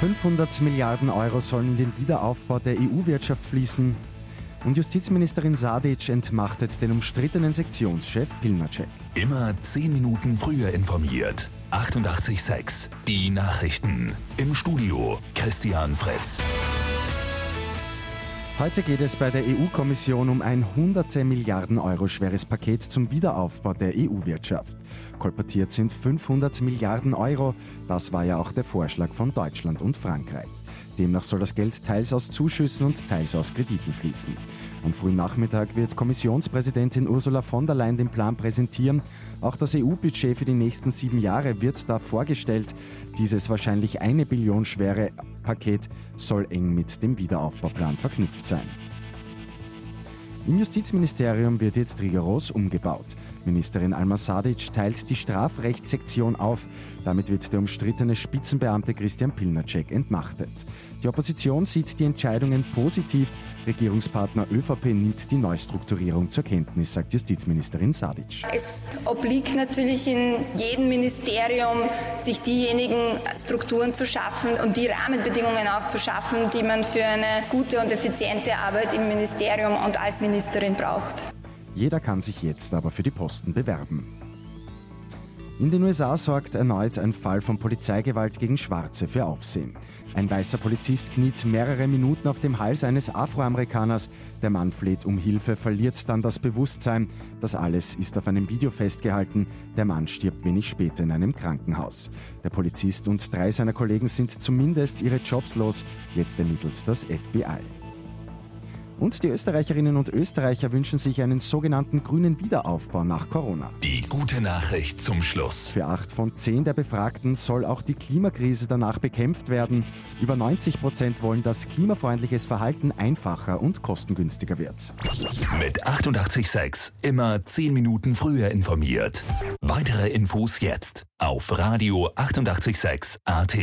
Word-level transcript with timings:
500 0.00 0.60
Milliarden 0.60 1.08
Euro 1.08 1.40
sollen 1.40 1.68
in 1.68 1.76
den 1.78 1.92
Wiederaufbau 1.96 2.58
der 2.58 2.74
EU-Wirtschaft 2.74 3.42
fließen. 3.42 3.96
Und 4.64 4.76
Justizministerin 4.76 5.54
Sadic 5.54 6.08
entmachtet 6.08 6.82
den 6.82 6.92
umstrittenen 6.92 7.52
Sektionschef 7.52 8.28
Pilnacek. 8.42 8.88
Immer 9.14 9.54
10 9.60 9.92
Minuten 9.92 10.36
früher 10.36 10.70
informiert. 10.70 11.50
88.6 11.70 12.88
Die 13.08 13.30
Nachrichten. 13.30 14.12
Im 14.36 14.54
Studio 14.54 15.18
Christian 15.34 15.94
Fritz. 15.94 16.40
Heute 18.58 18.80
geht 18.80 19.02
es 19.02 19.16
bei 19.16 19.30
der 19.30 19.42
EU-Kommission 19.42 20.30
um 20.30 20.40
ein 20.40 20.64
hunderte 20.74 21.24
Milliarden 21.24 21.76
Euro 21.76 22.06
schweres 22.08 22.46
Paket 22.46 22.82
zum 22.82 23.10
Wiederaufbau 23.10 23.74
der 23.74 23.92
EU-Wirtschaft. 23.94 24.78
Kolportiert 25.18 25.70
sind 25.72 25.92
500 25.92 26.62
Milliarden 26.62 27.12
Euro. 27.12 27.54
Das 27.86 28.14
war 28.14 28.24
ja 28.24 28.38
auch 28.38 28.52
der 28.52 28.64
Vorschlag 28.64 29.12
von 29.12 29.34
Deutschland 29.34 29.82
und 29.82 29.94
Frankreich. 29.94 30.48
Demnach 30.98 31.22
soll 31.22 31.40
das 31.40 31.54
Geld 31.54 31.82
teils 31.84 32.12
aus 32.12 32.30
Zuschüssen 32.30 32.86
und 32.86 33.06
teils 33.06 33.34
aus 33.34 33.52
Krediten 33.52 33.92
fließen. 33.92 34.36
Am 34.84 34.92
frühen 34.92 35.16
Nachmittag 35.16 35.76
wird 35.76 35.96
Kommissionspräsidentin 35.96 37.08
Ursula 37.08 37.42
von 37.42 37.66
der 37.66 37.74
Leyen 37.74 37.96
den 37.96 38.08
Plan 38.08 38.36
präsentieren. 38.36 39.02
Auch 39.40 39.56
das 39.56 39.74
EU-Budget 39.74 40.36
für 40.36 40.44
die 40.44 40.54
nächsten 40.54 40.90
sieben 40.90 41.18
Jahre 41.18 41.60
wird 41.60 41.88
da 41.88 41.98
vorgestellt. 41.98 42.74
Dieses 43.18 43.50
wahrscheinlich 43.50 44.00
eine 44.00 44.26
Billion 44.26 44.64
schwere 44.64 45.10
Paket 45.42 45.88
soll 46.16 46.46
eng 46.50 46.74
mit 46.74 47.02
dem 47.02 47.18
Wiederaufbauplan 47.18 47.96
verknüpft 47.96 48.46
sein. 48.46 48.66
Im 50.46 50.58
Justizministerium 50.58 51.60
wird 51.60 51.76
jetzt 51.76 52.00
rigoros 52.00 52.52
umgebaut. 52.52 53.16
Ministerin 53.44 53.92
Alma 53.92 54.16
Sadic 54.16 54.72
teilt 54.72 55.10
die 55.10 55.16
Strafrechtssektion 55.16 56.36
auf. 56.36 56.68
Damit 57.04 57.28
wird 57.30 57.52
der 57.52 57.58
umstrittene 57.58 58.14
Spitzenbeamte 58.14 58.94
Christian 58.94 59.32
Pilnacek 59.32 59.90
entmachtet. 59.90 60.64
Die 61.02 61.08
Opposition 61.08 61.64
sieht 61.64 61.98
die 61.98 62.04
Entscheidungen 62.04 62.64
positiv. 62.76 63.28
Regierungspartner 63.66 64.46
ÖVP 64.52 64.84
nimmt 64.86 65.28
die 65.32 65.36
Neustrukturierung 65.36 66.30
zur 66.30 66.44
Kenntnis, 66.44 66.94
sagt 66.94 67.12
Justizministerin 67.12 67.92
Sadic. 67.92 68.44
Es 68.54 68.64
obliegt 69.04 69.56
natürlich 69.56 70.06
in 70.06 70.36
jedem 70.56 70.88
Ministerium, 70.88 71.88
sich 72.22 72.40
diejenigen 72.40 73.18
Strukturen 73.34 73.94
zu 73.94 74.06
schaffen 74.06 74.52
und 74.64 74.76
die 74.76 74.86
Rahmenbedingungen 74.86 75.66
auch 75.66 75.88
zu 75.88 75.98
schaffen, 75.98 76.50
die 76.54 76.62
man 76.62 76.84
für 76.84 77.04
eine 77.04 77.42
gute 77.50 77.80
und 77.80 77.90
effiziente 77.90 78.56
Arbeit 78.56 78.94
im 78.94 79.08
Ministerium 79.08 79.74
und 79.84 80.00
als 80.00 80.20
Ministerium 80.20 80.35
Ministerin 80.36 80.74
braucht. 80.74 81.32
Jeder 81.74 81.98
kann 81.98 82.20
sich 82.20 82.42
jetzt 82.42 82.74
aber 82.74 82.90
für 82.90 83.02
die 83.02 83.10
Posten 83.10 83.54
bewerben. 83.54 84.20
In 85.58 85.70
den 85.70 85.82
USA 85.82 86.14
sorgt 86.18 86.54
erneut 86.54 86.98
ein 86.98 87.14
Fall 87.14 87.40
von 87.40 87.56
Polizeigewalt 87.56 88.38
gegen 88.38 88.58
Schwarze 88.58 89.08
für 89.08 89.24
Aufsehen. 89.24 89.78
Ein 90.12 90.30
weißer 90.30 90.58
Polizist 90.58 91.12
kniet 91.12 91.46
mehrere 91.46 91.86
Minuten 91.86 92.28
auf 92.28 92.38
dem 92.38 92.58
Hals 92.58 92.84
eines 92.84 93.14
Afroamerikaners. 93.14 94.10
Der 94.42 94.50
Mann 94.50 94.72
fleht 94.72 95.06
um 95.06 95.16
Hilfe, 95.16 95.56
verliert 95.56 96.06
dann 96.06 96.20
das 96.20 96.38
Bewusstsein. 96.38 97.08
Das 97.40 97.54
alles 97.54 97.94
ist 97.94 98.18
auf 98.18 98.28
einem 98.28 98.50
Video 98.50 98.70
festgehalten. 98.70 99.46
Der 99.74 99.86
Mann 99.86 100.06
stirbt 100.06 100.44
wenig 100.44 100.68
später 100.68 101.02
in 101.02 101.12
einem 101.12 101.34
Krankenhaus. 101.34 102.10
Der 102.44 102.50
Polizist 102.50 103.08
und 103.08 103.32
drei 103.32 103.50
seiner 103.50 103.72
Kollegen 103.72 104.08
sind 104.08 104.30
zumindest 104.30 105.00
ihre 105.00 105.16
Jobs 105.16 105.54
los. 105.54 105.82
Jetzt 106.14 106.38
ermittelt 106.38 106.86
das 106.86 107.06
FBI. 107.06 107.85
Und 108.98 109.22
die 109.22 109.28
Österreicherinnen 109.28 109.96
und 109.96 110.08
Österreicher 110.08 110.72
wünschen 110.72 110.98
sich 110.98 111.20
einen 111.22 111.38
sogenannten 111.38 112.02
grünen 112.02 112.40
Wiederaufbau 112.40 113.04
nach 113.04 113.28
Corona. 113.28 113.70
Die 113.82 114.00
gute 114.02 114.40
Nachricht 114.40 115.00
zum 115.00 115.22
Schluss. 115.22 115.70
Für 115.70 115.86
acht 115.86 116.10
von 116.10 116.36
zehn 116.36 116.64
der 116.64 116.72
Befragten 116.72 117.34
soll 117.34 117.64
auch 117.64 117.82
die 117.82 117.94
Klimakrise 117.94 118.66
danach 118.66 118.98
bekämpft 118.98 119.48
werden. 119.48 119.84
Über 120.20 120.36
90 120.36 120.80
Prozent 120.80 121.22
wollen, 121.22 121.42
dass 121.42 121.68
klimafreundliches 121.68 122.46
Verhalten 122.46 122.92
einfacher 122.92 123.60
und 123.60 123.82
kostengünstiger 123.82 124.58
wird. 124.58 124.94
Mit 125.58 125.86
886 125.86 126.92
immer 127.02 127.44
zehn 127.44 127.72
Minuten 127.72 128.14
früher 128.14 128.50
informiert. 128.50 129.24
Weitere 129.60 130.08
Infos 130.08 130.60
jetzt 130.60 131.04
auf 131.18 131.56
Radio 131.58 132.10
886 132.14 133.20
AT. 133.24 133.56